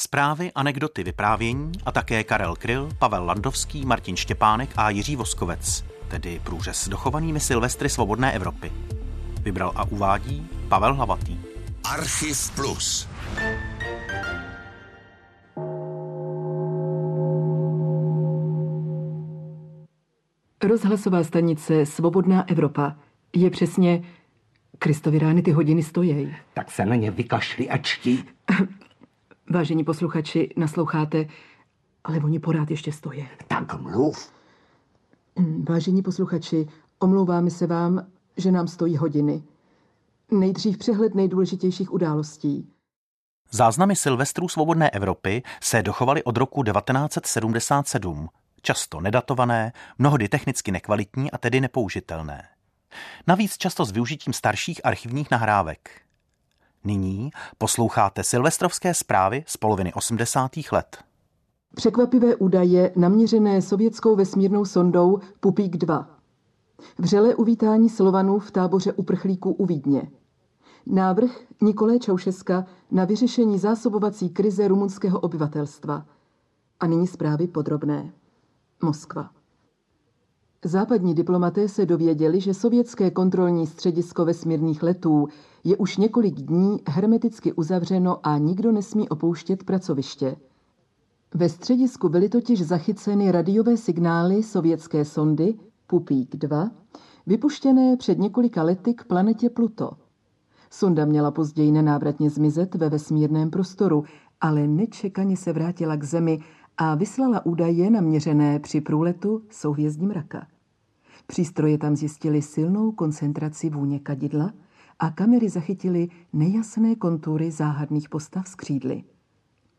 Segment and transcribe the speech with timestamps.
[0.00, 6.40] Zprávy, anekdoty, vyprávění a také Karel Kryl, Pavel Landovský, Martin Štěpánek a Jiří Voskovec, tedy
[6.44, 8.72] průřez dochovanými Silvestry Svobodné Evropy.
[9.42, 11.40] Vybral a uvádí Pavel Hlavatý.
[11.84, 13.08] Archiv Plus.
[20.62, 22.96] Rozhlasová stanice Svobodná Evropa
[23.36, 24.02] je přesně
[24.78, 26.36] Kristovi rány ty hodiny stojí.
[26.54, 28.24] Tak se na ně vykašli a čti.
[29.50, 31.26] Vážení posluchači, nasloucháte,
[32.04, 33.28] ale oni pořád ještě stojí.
[33.46, 34.32] Tak mluv.
[35.68, 36.68] Vážení posluchači,
[36.98, 38.06] omlouváme se vám,
[38.36, 39.42] že nám stojí hodiny.
[40.30, 42.68] Nejdřív přehled nejdůležitějších událostí.
[43.50, 48.28] Záznamy Silvestrů Svobodné Evropy se dochovaly od roku 1977,
[48.62, 52.48] často nedatované, mnohdy technicky nekvalitní a tedy nepoužitelné.
[53.26, 56.07] Navíc často s využitím starších archivních nahrávek.
[56.88, 60.50] Nyní posloucháte silvestrovské zprávy z poloviny 80.
[60.72, 60.96] let.
[61.74, 66.18] Překvapivé údaje naměřené sovětskou vesmírnou sondou Pupík 2.
[66.98, 70.10] Vřelé uvítání Slovanů v táboře uprchlíků u Vídně.
[70.86, 76.06] Návrh Nikolé Čaušeska na vyřešení zásobovací krize rumunského obyvatelstva.
[76.80, 78.12] A nyní zprávy podrobné.
[78.82, 79.30] Moskva.
[80.64, 85.28] Západní diplomaté se dověděli, že sovětské kontrolní středisko vesmírných letů
[85.64, 90.36] je už několik dní hermeticky uzavřeno a nikdo nesmí opouštět pracoviště.
[91.34, 95.54] Ve středisku byly totiž zachyceny radiové signály sovětské sondy
[95.86, 96.70] Pupík 2,
[97.26, 99.90] vypuštěné před několika lety k planetě Pluto.
[100.70, 104.04] Sonda měla později nenávratně zmizet ve vesmírném prostoru,
[104.40, 106.38] ale nečekaně se vrátila k Zemi
[106.78, 110.46] a vyslala údaje naměřené při průletu souhvězdím raka.
[111.26, 114.52] Přístroje tam zjistili silnou koncentraci vůně kadidla
[114.98, 119.04] a kamery zachytily nejasné kontury záhadných postav z křídly.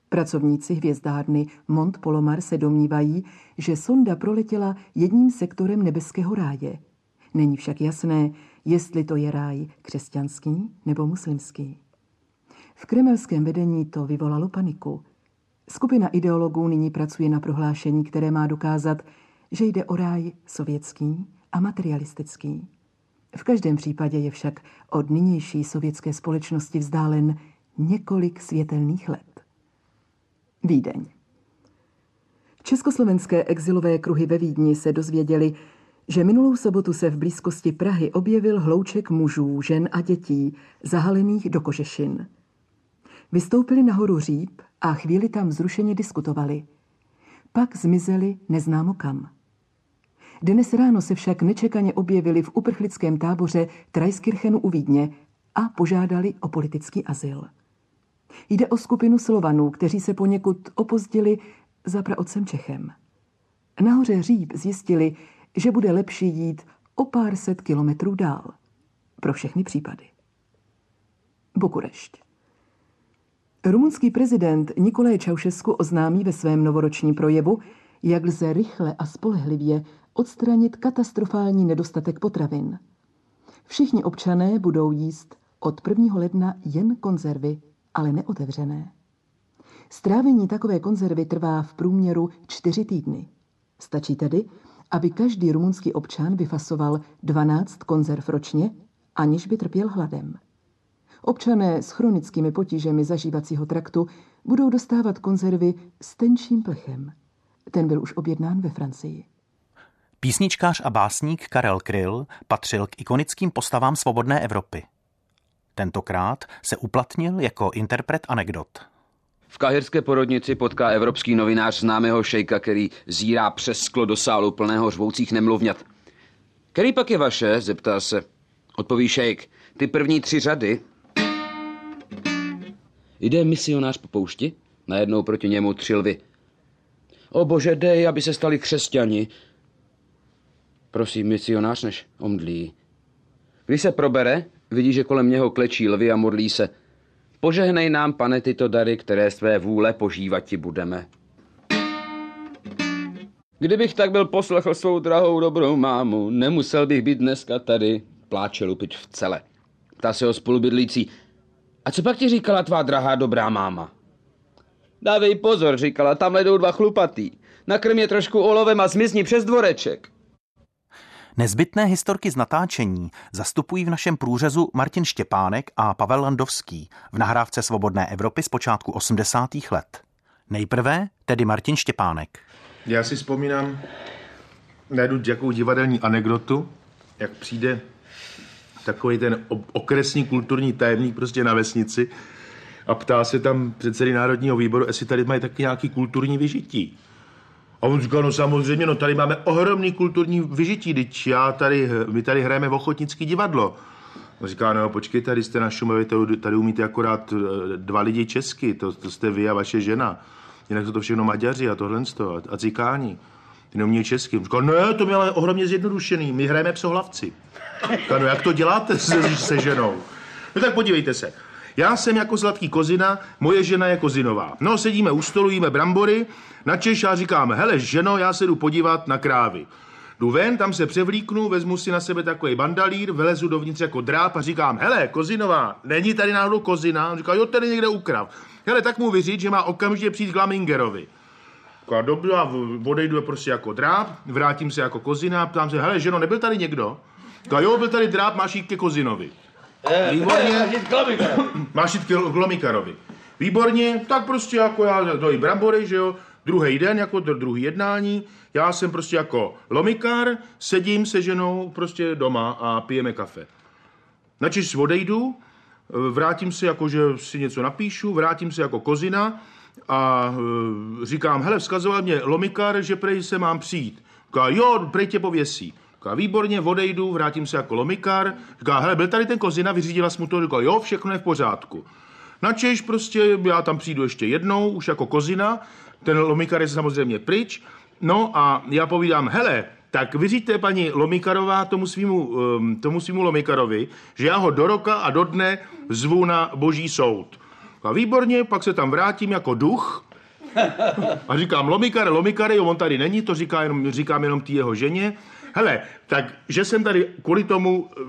[0.10, 3.24] Pracovníci hvězdárny Mont Polomar se domnívají,
[3.58, 6.80] že sonda proletěla jedním sektorem nebeského ráje.
[7.34, 8.32] Není však jasné,
[8.66, 11.78] jestli to je ráj křesťanský nebo muslimský.
[12.76, 15.04] V kremelském vedení to vyvolalo paniku.
[15.72, 19.02] Skupina ideologů nyní pracuje na prohlášení, které má dokázat,
[19.52, 22.68] že jde o ráj sovětský a materialistický.
[23.38, 24.60] V každém případě je však
[24.90, 27.38] od nynější sovětské společnosti vzdálen
[27.78, 29.42] několik světelných let.
[30.64, 31.06] Vídeň.
[32.64, 35.54] Československé exilové kruhy ve Vídni se dozvěděli,
[36.08, 41.62] že minulou sobotu se v blízkosti Prahy objevil hlouček mužů, žen a dětí, zahalených do
[41.62, 42.28] kožešin.
[43.32, 46.64] Vystoupili nahoru říp a chvíli tam vzrušeně diskutovali.
[47.52, 49.30] Pak zmizeli neznámo kam.
[50.42, 55.10] Dnes ráno se však nečekaně objevili v uprchlickém táboře Trajskirchenu u Vídně
[55.56, 57.44] a požádali o politický azyl.
[58.50, 61.38] Jde o skupinu Slovanů, kteří se poněkud opozdili
[61.86, 62.92] za praotcem Čechem.
[63.82, 65.16] Nahoře Říp zjistili,
[65.58, 66.62] že bude lepší jít
[66.96, 68.54] o pár set kilometrů dál.
[69.22, 70.06] Pro všechny případy.
[71.58, 72.29] Bukurešť.
[73.66, 77.60] Rumunský prezident Nikolaj Čaušesku oznámí ve svém novoročním projevu,
[78.04, 79.84] jak lze rychle a spolehlivě
[80.14, 82.80] odstranit katastrofální nedostatek potravin.
[83.66, 86.16] Všichni občané budou jíst od 1.
[86.16, 87.62] ledna jen konzervy,
[87.94, 88.92] ale neotevřené.
[89.90, 93.30] Strávení takové konzervy trvá v průměru čtyři týdny.
[93.80, 94.46] Stačí tedy,
[94.92, 98.72] aby každý rumunský občan vyfasoval 12 konzerv ročně,
[99.16, 100.36] aniž by trpěl hladem.
[101.22, 104.08] Občané s chronickými potížemi zažívacího traktu
[104.46, 107.12] budou dostávat konzervy s tenčím plechem.
[107.72, 109.26] Ten byl už objednán ve Francii.
[110.20, 114.84] Písničkář a básník Karel Kryl patřil k ikonickým postavám svobodné Evropy.
[115.76, 118.68] Tentokrát se uplatnil jako interpret anekdot.
[119.48, 124.92] V kahirské porodnici potká evropský novinář známého šejka, který zírá přes sklo do sálu plného
[124.92, 125.78] řvoucích nemluvňat.
[126.72, 127.62] Který pak je vaše?
[127.62, 128.24] zeptá se.
[128.78, 129.50] Odpoví šejk.
[129.78, 130.82] Ty první tři řady.
[133.20, 134.54] Jde misionář po poušti?
[134.88, 136.18] Najednou proti němu tři lvy.
[137.32, 139.28] O bože, dej, aby se stali křesťani.
[140.92, 142.74] Prosím, misionář než omdlí.
[143.66, 146.70] Když se probere, vidí, že kolem něho klečí lvy a modlí se.
[147.40, 151.08] Požehnej nám, pane, tyto dary, které své vůle požívat ti budeme.
[153.60, 158.98] Kdybych tak byl poslechl svou drahou dobrou mámu, nemusel bych být dneska tady, pláče lupič
[158.98, 159.42] v celé.
[159.98, 161.10] Ptá se ho spolubydlící,
[161.90, 163.92] a co pak ti říkala tvá drahá dobrá máma?
[165.02, 167.32] Dávej pozor, říkala, tam jdou dva chlupatý.
[167.68, 170.10] Nakrm je trošku olovem a zmizni přes dvoreček.
[171.38, 177.62] Nezbytné historky z natáčení zastupují v našem průřezu Martin Štěpánek a Pavel Landovský v nahrávce
[177.62, 179.50] Svobodné Evropy z počátku 80.
[179.72, 180.02] let.
[180.50, 182.40] Nejprve tedy Martin Štěpánek.
[182.86, 183.80] Já si vzpomínám
[184.90, 186.70] na jednu jakou divadelní anekdotu,
[187.20, 187.82] jak přijde
[188.94, 192.10] takový ten okresní kulturní tajemník prostě na vesnici
[192.88, 196.98] a ptá se tam předsedy Národního výboru, jestli tady mají taky nějaký kulturní vyžití.
[197.82, 202.22] A on říká, no samozřejmě, no tady máme ohromný kulturní vyžití, teď já tady, my
[202.22, 203.76] tady hrajeme v ochotnický divadlo.
[204.42, 206.06] On říká, no počkejte, tady jste na Šumavě,
[206.42, 210.26] tady, umíte akorát eh, dva lidi česky, to, to jste vy a vaše žena.
[210.70, 213.18] Jinak to to všechno Maďaři a tohle a, a cikáni.
[213.70, 214.40] Ty neumí česky.
[214.44, 217.34] Říká, ne, to mi ale ohromně zjednodušený, my hrajeme psohlavci.
[217.92, 219.96] Říká, no jak to děláte se, se ženou?
[220.56, 221.34] No tak podívejte se.
[221.78, 224.54] Já jsem jako Zlatý Kozina, moje žena je Kozinová.
[224.60, 226.26] No, sedíme u stolu, jíme brambory,
[226.66, 229.68] na Češ a říkám, hele, ženo, já se jdu podívat na krávy.
[230.20, 234.36] Jdu ven, tam se převlíknu, vezmu si na sebe takový bandalír, vylezu dovnitř jako dráp
[234.36, 237.12] a říkám, hele, Kozinová, není tady náhodou Kozina?
[237.12, 238.30] On říká, jo, tady někde ukrav.
[238.66, 241.08] Hele, tak mu vyříct, že má okamžitě přijít k Lamingerovi.
[242.02, 242.52] Dobře, a
[242.86, 246.98] odejdu prostě jako dráp, vrátím se jako Kozina, ptám se, hele, ženo, nebyl tady někdo?
[247.44, 249.30] Říká, jo, byl tady dráp, máš jít ke Kozinovi.
[250.12, 250.70] Výborně.
[251.74, 252.96] Máš jít k Glomikarovi.
[253.40, 256.16] Výborně, tak prostě jako já dojí brambory, že jo,
[256.46, 260.28] druhý den, jako to druhý jednání, já jsem prostě jako lomikar,
[260.60, 263.48] sedím se ženou prostě doma a pijeme kafe.
[264.42, 265.36] Načež odejdu,
[266.12, 269.42] vrátím se jako, že si něco napíšu, vrátím se jako kozina
[269.88, 270.32] a
[271.02, 274.04] e, říkám, hele, vzkazoval mě lomikar, že prej se mám přijít.
[274.28, 275.74] Říká, jo, prej tě pověsí.
[275.96, 278.34] Říká, výborně, odejdu, vrátím se jako lomikar.
[278.60, 281.86] Říká, hele, byl tady ten kozina, vyřídila mu to, říká, jo, všechno je v pořádku.
[282.42, 285.60] Načež prostě já tam přijdu ještě jednou, už jako kozina,
[286.04, 287.64] ten lomikar je samozřejmě pryč,
[288.02, 293.88] no a já povídám, hele, tak vyříďte paní Lomikarová tomu svýmu, um, tomu svýmu Lomikarovi,
[294.16, 295.58] že já ho do roka a do dne
[295.90, 297.40] zvu na boží soud.
[297.84, 300.06] A výborně, pak se tam vrátím jako duch
[301.28, 305.14] a říkám, Lomikare, Lomikare, on tady není, to říká jenom, říkám jenom té jeho ženě.
[305.54, 308.04] Hele, tak, že jsem tady kvůli tomu e,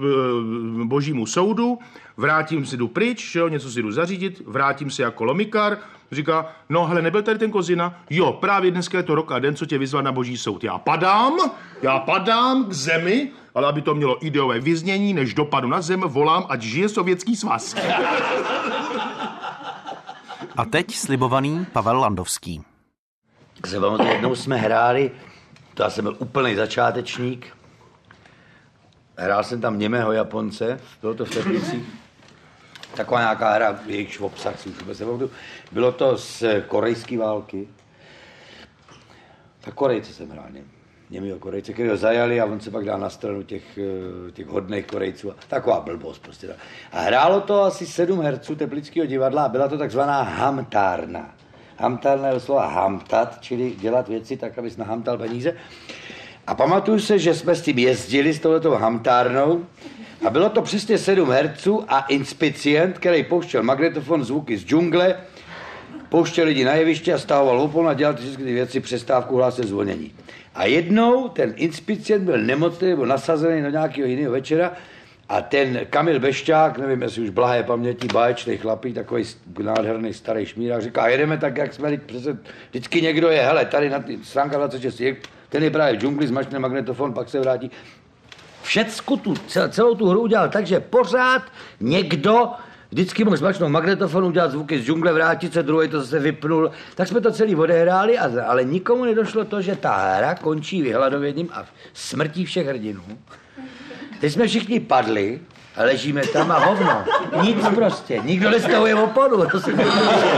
[0.85, 1.79] božímu soudu,
[2.17, 5.79] vrátím si jdu pryč, jo, něco si jdu zařídit, vrátím se jako lomikar,
[6.13, 8.03] říká, no hele, nebyl tady ten kozina?
[8.11, 10.65] Jo, právě dneska je to rok a den, co tě vyzval na boží soud.
[10.65, 11.33] Já padám,
[11.83, 16.47] já padám k zemi, ale aby to mělo ideové vyznění, než dopadu na zem, volám,
[16.49, 17.77] ať žije sovětský svaz.
[20.57, 22.63] A teď slibovaný Pavel Landovský.
[23.67, 25.11] Se vám jednou jsme hráli,
[25.75, 27.57] to já jsem byl úplný začátečník,
[29.17, 31.85] hrál jsem tam němého Japonce, bylo to v Teplicích,
[32.95, 34.83] taková nějaká hra, jejichž obsah si už
[35.73, 37.69] Bylo to z korejské války.
[39.61, 40.80] Tak Korejce jsem hrál, něm.
[41.11, 44.47] Němýho Korejce, který ho zajali a on se pak dal na stranu těch, eh, těch
[44.47, 45.33] hodných Korejců.
[45.49, 46.49] Taková blbost prostě.
[46.93, 51.35] A hrálo to asi sedm herců Teplického divadla a byla to takzvaná hamtárna.
[51.79, 55.53] Hamtárna je slova hamtat, čili dělat věci tak, abys nahamtal peníze.
[56.47, 59.67] A pamatuju se, že jsme s tím jezdili, s touhletou hamtárnou,
[60.27, 65.17] a bylo to přesně sedm herců a inspicient, který pouštěl magnetofon zvuky z džungle,
[66.11, 70.15] pouštěl lidi na jeviště a stahoval opon a dělal všechny ty věci, přestávku, hlásit zvonění.
[70.55, 74.73] A jednou ten inspicient byl nemocný nebo nasazený do nějakého jiného večera
[75.29, 79.25] a ten Kamil Bešťák, nevím, jestli už blahé paměti, báječný chlapík, takový
[79.63, 82.39] nádherný starý šmírák, říká, jedeme tak, jak jsme, přece
[82.71, 85.03] vždycky někdo je, hele, tady na stránka 26,
[85.49, 87.71] ten je právě v džungli, zmačne magnetofon, pak se vrátí.
[88.63, 89.35] Všecku tu,
[89.69, 91.43] celou tu hru udělal tak, že pořád
[91.81, 92.51] někdo
[92.93, 96.71] vždycky mohl zmačknout magnetofon, udělat zvuky z džungle, vrátit se, druhý to zase vypnul.
[96.95, 101.65] Tak jsme to celý odehráli, ale nikomu nedošlo to, že ta hra končí vyhladověním a
[101.95, 103.03] smrtí všech hrdinů.
[104.21, 105.41] Teď jsme všichni padli,
[105.77, 107.05] a ležíme tam a hovno.
[107.43, 108.21] Nic prostě.
[108.25, 109.47] Nikdo nestahuje oponu.
[109.47, 109.71] To se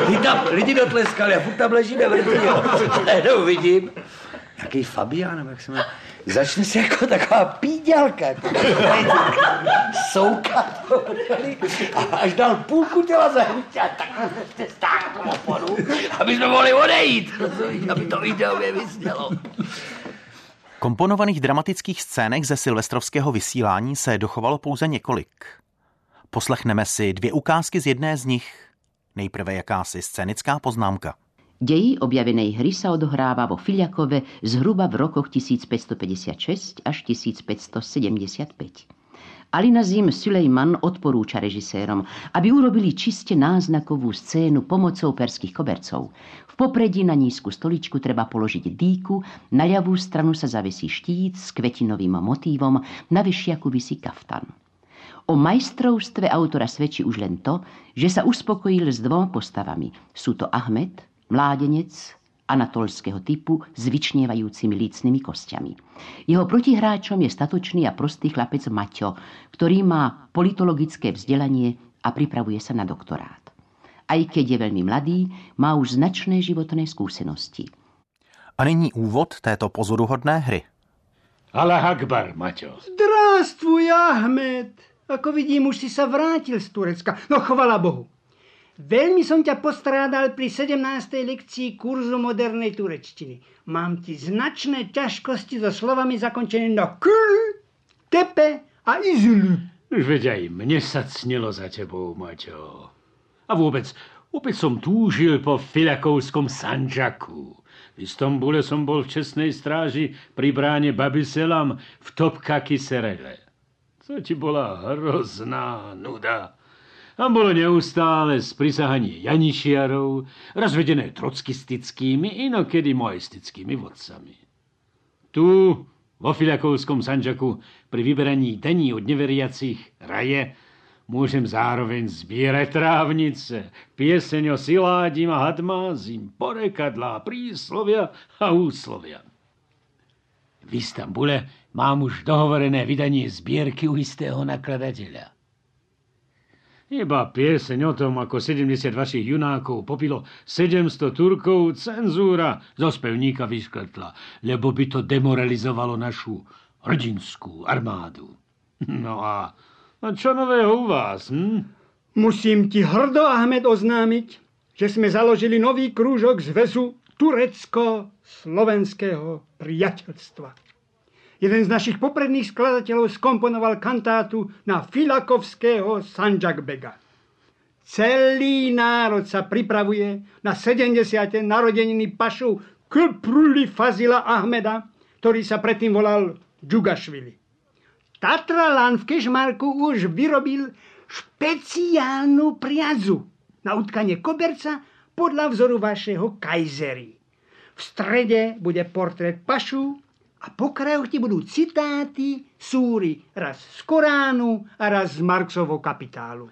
[0.06, 2.32] lidi, tam, lidi dotleskali a furt tam ležíme mrtví.
[3.06, 3.90] Najednou vidím,
[4.62, 5.84] jaký Fabián, jak jsme
[6.26, 7.44] začne se jako taková
[8.26, 8.48] jako
[10.12, 10.66] souka,
[11.94, 15.76] a až dal půlku těla za hruď a takhle se stáhl oponu,
[16.20, 17.32] aby jsme mohli odejít,
[17.90, 19.30] aby to ideově vyznělo.
[20.78, 25.46] Komponovaných dramatických scének ze silvestrovského vysílání se dochovalo pouze několik.
[26.30, 28.68] Poslechneme si dvě ukázky z jedné z nich.
[29.16, 31.14] Nejprve jakási scénická poznámka.
[31.62, 38.90] Děj objavenej hry sa odohráva vo Filiakove zhruba v rokoch 1556 až 1575.
[39.54, 42.02] Alinazim Sulejman odporúča režisérom,
[42.34, 46.10] aby urobili čiste náznakovú scénu pomocou perských kobercov.
[46.50, 49.22] V popredí na nízku stoličku treba položiť dýku,
[49.54, 52.82] na ľavú stranu sa zavesí štít s kvetinovým motívom,
[53.14, 54.50] na vyšiaku vysí kaftan.
[55.30, 57.62] O majstrovstve autora svedčí už len to,
[57.94, 59.94] že sa uspokojil s dvoma postavami.
[60.10, 61.88] Sú to Ahmed, Mládenec
[62.44, 65.72] anatolského typu s vyčnievajícími lícnými kostiami.
[66.28, 69.16] Jeho protihráčom je statočný a prostý chlapec Maťo,
[69.56, 73.40] ktorý má politologické vzdelanie a pripravuje sa na doktorát.
[74.04, 75.18] Aj keď je veľmi mladý,
[75.56, 77.72] má už značné životné skúsenosti.
[78.60, 80.60] A nyní úvod této pozoruhodné hry.
[81.56, 82.76] Allah Akbar, Maťo.
[82.84, 84.76] Zdravstvuj, Ahmed.
[85.08, 87.16] Ako vidím, už si sa vrátil z Turecka.
[87.32, 88.04] No chvala Bohu.
[88.80, 90.80] Veľmi som ťa postrádal pri 17.
[91.12, 93.68] lekcii kurzu modernej turečtiny.
[93.68, 97.12] Mám ti značné ťažkosti so slovami zakončené na k,
[98.08, 99.60] tepe a izulu.
[99.92, 102.88] Už veď aj mne sa cnilo za tebou, Maťo.
[103.44, 103.92] A vôbec,
[104.32, 107.60] opäť som túžil po filakovskom Sanžaku.
[107.92, 113.36] V Istambule som bol v čestnej stráži pri bráne Babiselam v Topkaki Serele.
[114.08, 116.56] To ti bola hrozná nuda.
[117.12, 120.24] Tam bolo neustále sprisahanie Janišiarov,
[120.56, 124.36] razvedené trockistickými, inokedy moistickými vodcami.
[125.28, 125.44] Tu,
[126.16, 127.60] vo Filiakovskom Sanžaku,
[127.92, 130.56] pri vyberaní daní od neveriacich raje,
[131.08, 138.08] môžem zároveň zbierať trávnice, pieseň o siládim a hadmázim, porekadlá, príslovia
[138.40, 139.20] a úslovia.
[140.62, 145.31] V Istambule mám už dohovorené vydanie zbierky u istého nakladateľa.
[146.92, 154.12] Iba pieseň o tom, ako 70 vašich junákov popilo 700 Turkov, cenzúra zo spevníka vyškrtla,
[154.44, 156.44] lebo by to demoralizovalo našu
[156.84, 158.36] hrdinskú armádu.
[158.82, 159.54] No a,
[160.02, 161.30] a čo nového u vás?
[161.30, 161.62] Hm?
[162.18, 164.38] Musím ti hrdo, Ahmed, oznámiť,
[164.74, 170.61] že sme založili nový krúžok zväzu turecko-slovenského priateľstva.
[171.42, 176.94] Jeden z našich popredných skladateľov skomponoval kantátu na Filakovského Sanjakbega.
[177.82, 181.02] Celý národ sa pripravuje na 70.
[181.42, 184.86] narodeniny pašu Kpruli Fazila Ahmeda,
[185.18, 187.34] ktorý sa predtým volal Džugašvili.
[188.22, 190.70] Tatralan v Kešmarku už vyrobil
[191.10, 193.26] špeciálnu priazu
[193.66, 194.78] na utkanie koberca
[195.18, 197.18] podľa vzoru vašeho kajzery.
[197.74, 199.98] V strede bude portrét pašu
[200.42, 206.50] a po krajoch ti budú citáty, súry, raz z Koránu a raz z Marxovho kapitálu.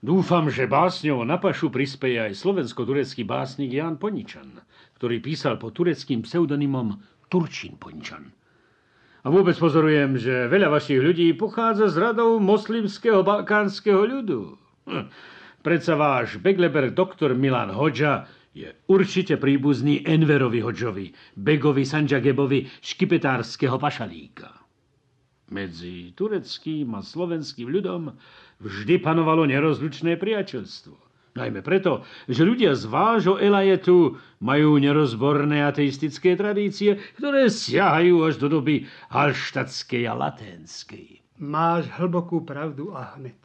[0.00, 4.62] Dúfam, že básňou na pašu prispieje aj slovensko-turecký básnik Jan Poničan,
[4.96, 6.96] ktorý písal pod tureckým pseudonymom
[7.28, 8.30] Turčín Poničan.
[9.26, 14.56] A vôbec pozorujem, že veľa vašich ľudí pochádza z radov moslimského balkánskeho ľudu.
[14.86, 15.10] Hm.
[15.58, 24.50] Predsa váš Begleber doktor Milan Hoďa je určite príbuzný Enverovi Hodžovi, Begovi Sanžagebovi, škipetárskeho pašalíka.
[25.48, 28.12] Medzi tureckým a slovenským ľudom
[28.60, 31.08] vždy panovalo nerozlučné priateľstvo.
[31.38, 38.48] Najmä preto, že ľudia z vášho Elajetu majú nerozborné ateistické tradície, ktoré siahajú až do
[38.58, 41.22] doby halštatskej a laténskej.
[41.38, 43.38] Máš hlbokú pravdu, Ahmed.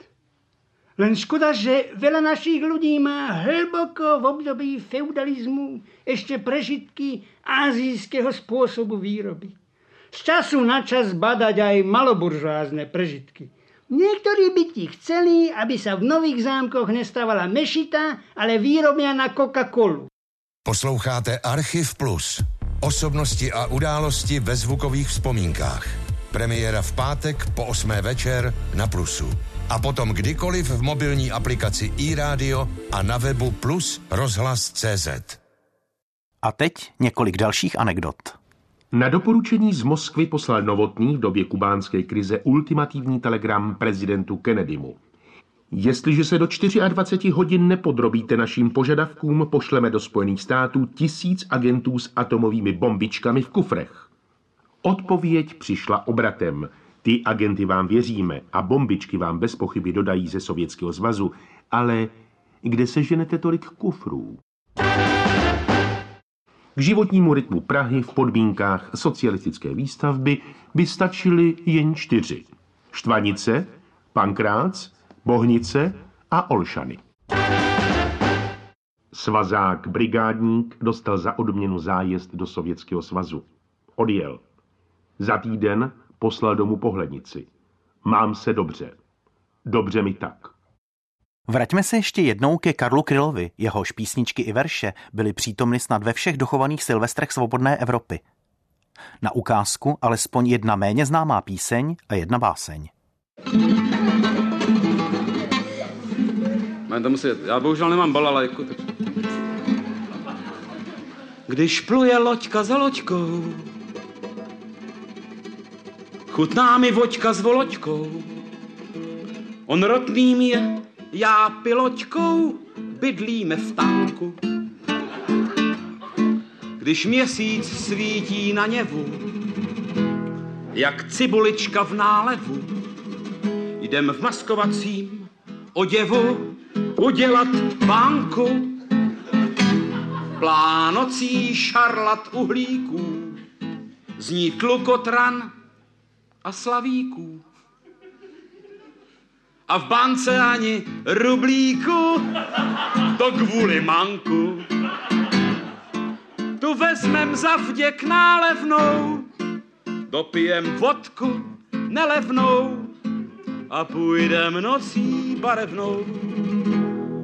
[0.94, 9.02] Len škoda, že veľa našich ľudí má hlboko v období feudalizmu ešte prežitky azijského spôsobu
[9.02, 9.50] výroby.
[10.14, 13.50] Z času na čas badať aj maloburžoázne prežitky.
[13.90, 20.14] Niektorí by ti chceli, aby sa v nových zámkoch nestávala mešita, ale výrobňa na Coca-Colu.
[20.62, 22.38] Posloucháte Archiv Plus.
[22.86, 25.84] Osobnosti a události ve zvukových vzpomínkách.
[26.30, 27.90] Premiéra v pátek po 8.
[28.06, 35.08] večer na Plusu a potom kdykoliv v mobilní aplikaci iRádio a na webu plus rozhlas.cz.
[36.42, 38.16] A teď několik dalších anekdot.
[38.92, 44.96] Na doporučení z Moskvy poslal Novotný v době kubánské krize ultimativní telegram prezidentu Kennedymu.
[45.72, 46.48] Jestliže se do
[46.88, 53.50] 24 hodin nepodrobíte našim požadavkům, pošleme do Spojených států tisíc agentů s atomovými bombičkami v
[53.50, 54.08] kufrech.
[54.82, 56.70] Odpověď přišla obratem–
[57.04, 61.32] ty agenty vám věříme a bombičky vám bez pochyby dodají ze Sovětského zvazu,
[61.72, 62.08] ale
[62.62, 64.38] kde se ženete tolik kufrů?
[66.76, 70.38] K životnímu rytmu Prahy v podmínkách socialistické výstavby
[70.76, 72.44] by stačily jen čtyři.
[72.92, 73.68] Štvanice,
[74.14, 74.92] Pankrác,
[75.26, 75.94] Bohnice
[76.32, 76.98] a Olšany.
[79.14, 83.44] Svazák brigádník dostal za odměnu zájezd do Sovětského svazu.
[83.96, 84.40] Odjel.
[85.20, 85.92] Za týden
[86.24, 87.48] poslal domů pohlednici.
[88.04, 88.92] Mám se dobře.
[89.66, 90.48] Dobře mi tak.
[91.48, 93.52] Vraťme se ještě jednou ke Karlu Krylovi.
[93.58, 98.20] Jehož písničky i verše byly přítomny snad ve všech dochovaných silvestrech svobodné Evropy.
[99.22, 102.90] Na ukázku alespoň jedna méně známá píseň a jedna báseň.
[106.88, 108.64] Mám tam muset, já bohužel nemám bal, ale jako...
[111.48, 113.44] když pluje loďka za loďkou.
[116.34, 118.24] Chutná mi voďka s voloďkou.
[119.66, 124.36] On rotným je, já piloťkou, bydlíme v tanku.
[126.78, 129.06] Když měsíc svítí na něvu,
[130.74, 132.64] jak cibulička v nálevu,
[133.82, 135.30] jdem v maskovacím
[135.74, 136.56] oděvu
[136.98, 138.80] udělat banku.
[140.40, 143.36] Plánocí šarlat uhlíků,
[144.18, 145.52] zní tlukotran
[146.44, 147.44] a slavíků.
[149.68, 152.22] A v bance ani rublíku,
[153.18, 154.64] to kvůli manku.
[156.60, 159.24] Tu vezmem za vděk nálevnou,
[160.10, 161.58] dopijem vodku
[161.88, 162.88] nelevnou
[163.70, 166.06] a půjdem nocí barevnou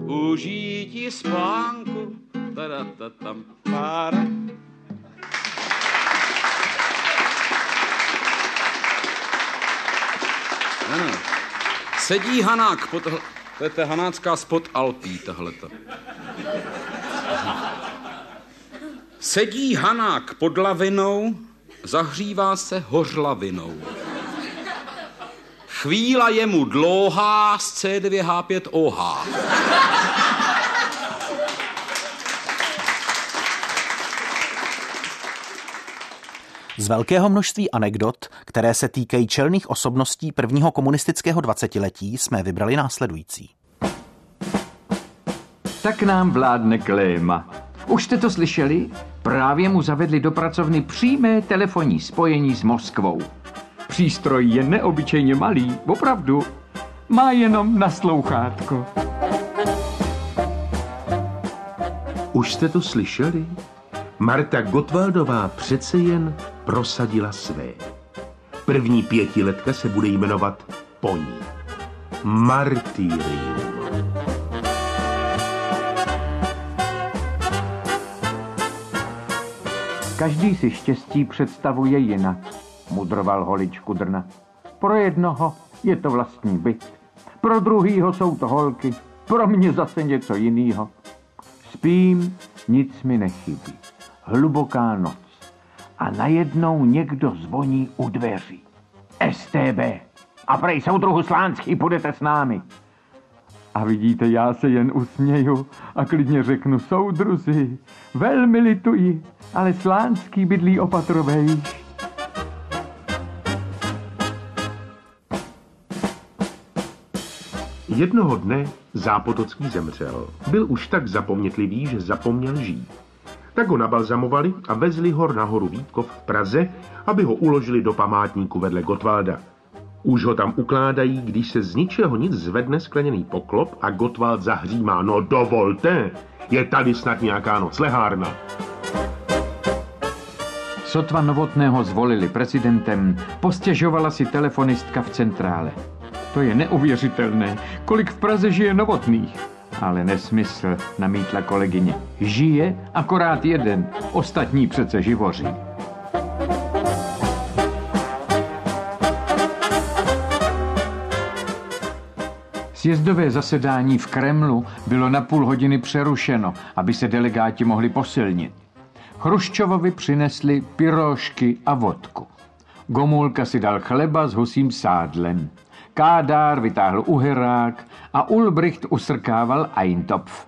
[0.09, 2.15] užítí spánku.
[2.55, 4.38] Taratatam, para.
[10.93, 11.12] Ano.
[12.00, 13.03] Sedí Hanák pod...
[13.58, 15.67] To je ta hanácká spod Alpí, tahleta.
[19.19, 21.36] Sedí Hanák pod lavinou,
[21.84, 23.81] zahřívá se hořlavinou.
[25.67, 29.17] Chvíla je mu dlouhá z C2H5OH.
[36.79, 43.50] Z velkého množství anekdot, které se týkají čelných osobností prvního komunistického dvacetiletí, jsme vybrali následující.
[45.83, 47.50] Tak nám vládne kléma.
[47.88, 48.89] Už jste to slyšeli?
[49.21, 53.19] Právě mu zavedli do pracovny přímé telefonní spojení s Moskvou.
[53.88, 56.41] Přístroj je neobyčejně malý, opravdu.
[57.09, 58.86] Má jenom naslouchátko.
[62.33, 63.45] Už jste to slyšeli?
[64.21, 66.35] Marta Gotwaldová přece jen
[66.65, 67.67] prosadila své.
[68.65, 70.63] První pětiletka se bude jmenovat
[71.00, 71.33] Poní.
[72.24, 73.55] Martyrium.
[80.17, 82.37] Každý si štěstí představuje jinak,
[82.91, 84.27] mudroval holičku drna.
[84.79, 86.94] Pro jednoho je to vlastní byt,
[87.41, 90.89] pro druhýho jsou to holky, pro mě zase něco jiného.
[91.72, 93.74] Spím, nic mi nechybí.
[94.31, 95.18] Hluboká noc.
[96.00, 98.63] A najednou někdo zvoní u dveří.
[99.31, 99.79] STB.
[100.48, 102.61] A prej soudruhu Slánský, půjdete s námi.
[103.75, 107.77] A vidíte, já se jen usměju a klidně řeknu soudruzi,
[108.13, 111.85] velmi lituji, ale Slánský bydlí opatrovejš.
[117.87, 120.27] Jednoho dne Zápotocký zemřel.
[120.51, 123.08] Byl už tak zapomnětlivý, že zapomněl žít.
[123.59, 126.69] Tak ho nabalzamovali a vezli ho nahoru Vítkov v Praze,
[127.07, 129.39] aby ho uložili do památníku vedle Gotwalda.
[130.03, 135.01] Už ho tam ukládají, když se z ničeho nic zvedne skleněný poklop a Gottwald zahřímá.
[135.01, 136.11] No dovolte,
[136.51, 138.31] je tady snad nějaká noclehárna.
[140.85, 145.72] Sotva Novotného zvolili prezidentem, postěžovala si telefonistka v centrále.
[146.33, 149.58] To je neuvěřitelné, kolik v Praze žije Novotných.
[149.81, 151.96] Ale nesmysl, namítla kolegyně.
[152.22, 155.48] Žije akorát jeden, ostatní přece živoří.
[162.74, 168.53] Sjezdové zasedání v Kremlu bylo na půl hodiny přerušeno, aby se delegáti mohli posilnit.
[169.20, 172.27] Chruščovovi přinesli pyrošky a vodku.
[172.87, 175.50] Gomulka si dal chleba s husím sádlem.
[175.93, 180.47] Kádár vytáhl uherák a Ulbricht usrkával Eintopf.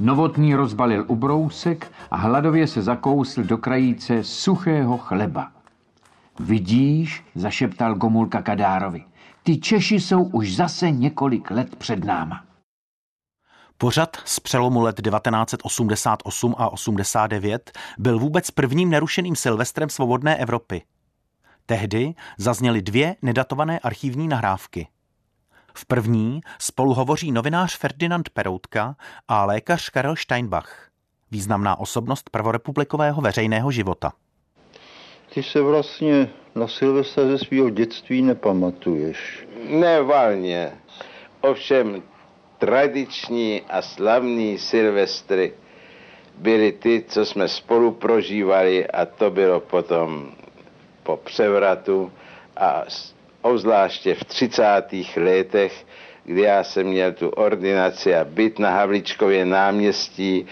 [0.00, 5.50] Novotný rozbalil ubrousek a hladově se zakousl do krajíce suchého chleba.
[6.40, 9.04] Vidíš, zašeptal Gomulka Kadárovi,
[9.42, 12.44] ty Češi jsou už zase několik let před náma.
[13.78, 20.82] Pořad z přelomu let 1988 a 89 byl vůbec prvním nerušeným Silvestrem svobodné Evropy.
[21.66, 24.88] Tehdy zazněly dvě nedatované archivní nahrávky.
[25.74, 28.96] V první spolu hovoří novinář Ferdinand Peroutka
[29.28, 30.88] a lékař Karel Steinbach,
[31.30, 34.12] významná osobnost prvorepublikového veřejného života.
[35.34, 39.46] Ty se vlastně na Silvestra ze svého dětství nepamatuješ.
[39.68, 40.72] Nevalně.
[41.40, 42.02] Ovšem
[42.58, 45.52] tradiční a slavní Silvestry
[46.38, 50.32] byly ty, co jsme spolu prožívali a to bylo potom
[51.04, 52.12] po převratu
[52.56, 52.82] a
[53.42, 54.62] obzvláště v 30.
[55.16, 55.86] letech,
[56.24, 60.46] kdy já jsem měl tu ordinaci a byt na Havličkově náměstí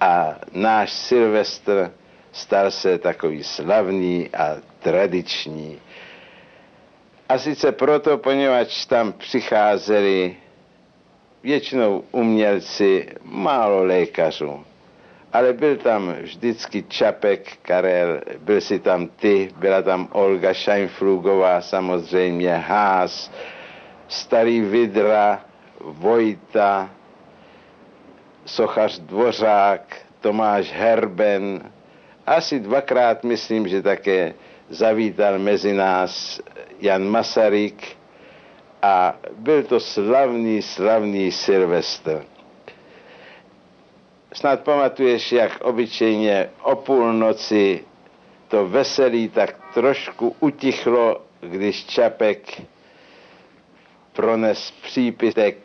[0.00, 1.90] a náš Silvestr
[2.32, 5.78] stal se takový slavný a tradiční.
[7.28, 10.36] A sice proto, poněvadž tam přicházeli
[11.42, 14.64] většinou umělci, málo lékařů.
[15.32, 22.56] Ale byl tam vždycky Čapek Karel, byl si tam ty, byla tam Olga Scheinflugová, samozřejmě
[22.56, 23.32] Haas,
[24.08, 25.44] Starý Vidra,
[25.80, 26.90] Vojta,
[28.46, 31.70] sochař Dvořák, Tomáš Herben.
[32.26, 34.34] Asi dvakrát myslím, že také
[34.68, 36.40] zavítal mezi nás
[36.80, 37.96] Jan Masaryk
[38.82, 42.24] a byl to slavný, slavný Silvestr.
[44.32, 47.84] Snad pamatuješ, jak obyčejně o půlnoci
[48.48, 52.60] to veselí tak trošku utichlo, když Čapek
[54.12, 55.56] prones přípitek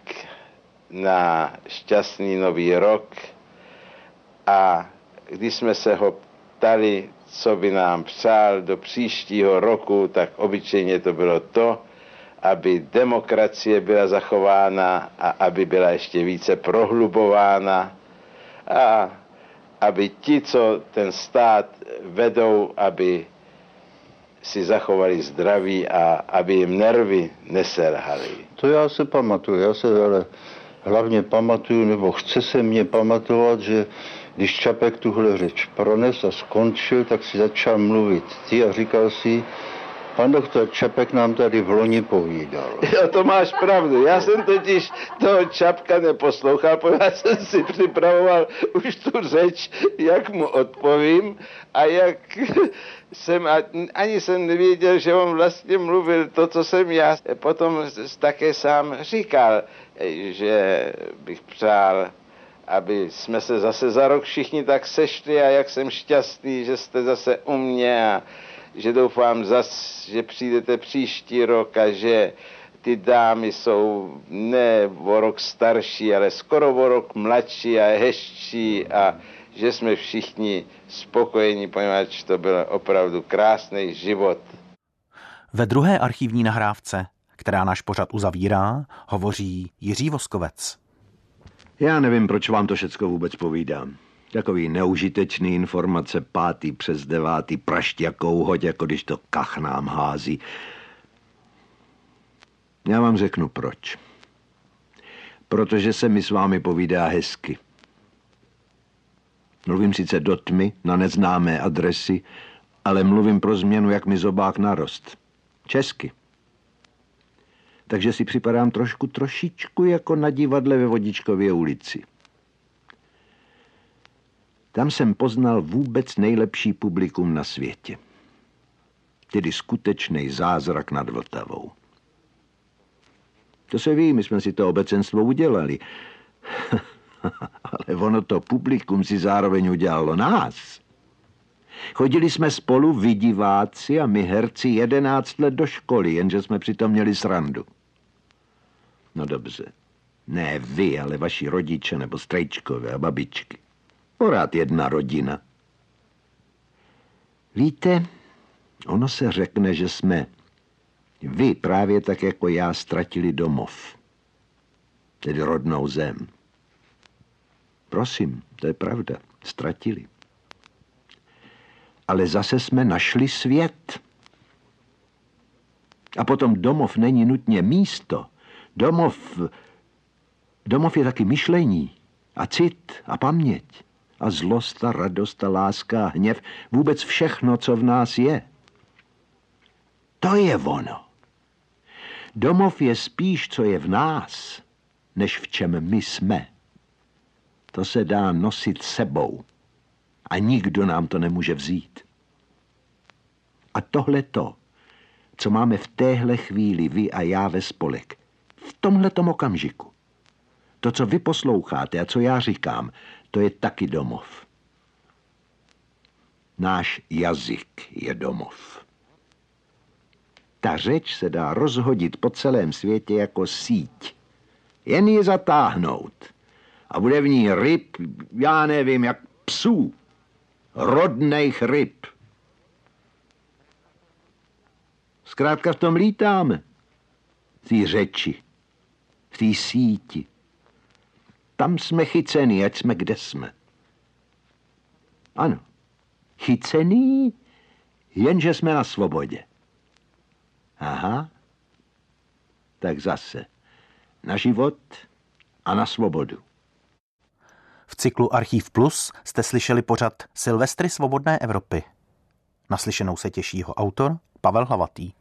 [0.89, 3.15] na šťastný nový rok.
[4.47, 4.89] A
[5.29, 6.15] když jsme se ho
[6.57, 11.81] ptali, co by nám přál do příštího roku, tak obyčejně to bylo to,
[12.41, 17.95] aby demokracie byla zachována a aby byla ještě více prohlubována
[18.67, 19.11] a
[19.81, 21.65] aby ti, co ten stát
[22.03, 23.25] vedou, aby
[24.41, 28.29] si zachovali zdraví a aby jim nervy neselhaly.
[28.55, 30.25] To já se pamatuju, já se ale
[30.83, 33.85] hlavně pamatuju, nebo chce se mě pamatovat, že
[34.35, 39.43] když Čapek tuhle řeč prones a skončil, tak si začal mluvit ty a říkal si,
[40.15, 42.69] Pan doktor Čapek nám tady v loni povídal.
[42.93, 44.05] Jo, to máš pravdu.
[44.05, 50.47] Já jsem totiž toho Čapka neposlouchal, protože jsem si připravoval už tu řeč, jak mu
[50.47, 51.37] odpovím
[51.73, 52.17] a jak
[53.13, 53.49] jsem,
[53.93, 57.85] ani jsem nevěděl, že on vlastně mluvil to, co jsem já potom
[58.19, 59.63] také sám říkal,
[60.29, 60.85] že
[61.23, 62.07] bych přál
[62.67, 67.03] aby jsme se zase za rok všichni tak sešli a jak jsem šťastný, že jste
[67.03, 68.23] zase u mě a
[68.75, 72.33] že doufám zas, že přijdete příští rok a že
[72.81, 79.15] ty dámy jsou ne o rok starší, ale skoro o rok mladší a hezčí a
[79.55, 84.37] že jsme všichni spokojení, poněvadž to byl opravdu krásný život.
[85.53, 87.05] Ve druhé archivní nahrávce,
[87.35, 90.77] která náš pořad uzavírá, hovoří Jiří Voskovec.
[91.79, 93.97] Já nevím, proč vám to všecko vůbec povídám.
[94.33, 100.39] Takový neužitečný informace pátý přes devátý praštěkou hoď, jako když to kach nám hází.
[102.87, 103.97] Já vám řeknu proč.
[105.49, 107.57] Protože se mi s vámi povídá hezky.
[109.67, 112.23] Mluvím sice do tmy, na neznámé adresy,
[112.85, 115.17] ale mluvím pro změnu, jak mi zobák narost.
[115.67, 116.11] Česky.
[117.87, 122.03] Takže si připadám trošku trošičku jako na divadle ve Vodičkově ulici.
[124.75, 127.97] Tam jsem poznal vůbec nejlepší publikum na světě.
[129.31, 131.71] Tedy skutečný zázrak nad Vltavou.
[133.65, 135.79] To se ví, my jsme si to obecenstvo udělali.
[137.63, 140.79] Ale ono to publikum si zároveň udělalo nás.
[141.93, 146.91] Chodili jsme spolu vy diváci a my herci jedenáct let do školy, jenže jsme přitom
[146.91, 147.65] měli srandu.
[149.15, 149.65] No dobře.
[150.27, 153.57] Ne vy, ale vaši rodiče nebo strejčkové a babičky.
[154.17, 155.41] Porád jedna rodina.
[157.55, 158.05] Víte,
[158.87, 160.25] ono se řekne, že jsme
[161.21, 163.97] vy právě tak jako já ztratili domov.
[165.19, 166.27] Tedy rodnou zem.
[167.89, 169.15] Prosím, to je pravda.
[169.43, 170.07] Ztratili.
[172.07, 173.99] Ale zase jsme našli svět.
[176.17, 178.25] A potom domov není nutně místo.
[178.77, 179.39] Domov,
[180.65, 181.95] domov je taky myšlení
[182.35, 183.83] a cit a paměť
[184.23, 188.41] a zlost a radost a láska a hněv, vůbec všechno, co v nás je.
[190.19, 191.05] To je ono.
[192.35, 194.61] Domov je spíš, co je v nás,
[195.15, 196.47] než v čem my jsme.
[197.71, 199.43] To se dá nosit sebou
[200.29, 201.99] a nikdo nám to nemůže vzít.
[203.73, 204.55] A tohle to,
[205.37, 208.17] co máme v téhle chvíli vy a já ve spolek,
[208.55, 209.91] v tomhletom okamžiku,
[210.79, 212.91] to, co vy posloucháte a co já říkám,
[213.33, 214.45] to je taky domov.
[216.57, 218.85] Náš jazyk je domov.
[220.61, 224.15] Ta řeč se dá rozhodit po celém světě jako síť.
[224.85, 226.13] Jen ji zatáhnout.
[226.89, 227.97] A bude v ní ryb,
[228.37, 229.93] já nevím, jak psů.
[230.75, 232.05] Rodných ryb.
[235.25, 236.63] Zkrátka v tom lítáme.
[237.61, 238.43] V té řeči.
[239.29, 240.32] V té síti.
[241.63, 243.53] Tam jsme chyceni, ať jsme kde jsme.
[245.35, 245.59] Ano.
[246.39, 247.33] Chycený,
[248.15, 249.43] jenže jsme na svobodě.
[250.79, 251.29] Aha.
[252.79, 253.45] Tak zase.
[254.23, 254.77] Na život
[255.65, 256.43] a na svobodu.
[257.87, 261.83] V cyklu Archív Plus jste slyšeli pořad Silvestry svobodné Evropy.
[262.69, 265.11] Naslyšenou se těší jeho autor Pavel Hlavatý.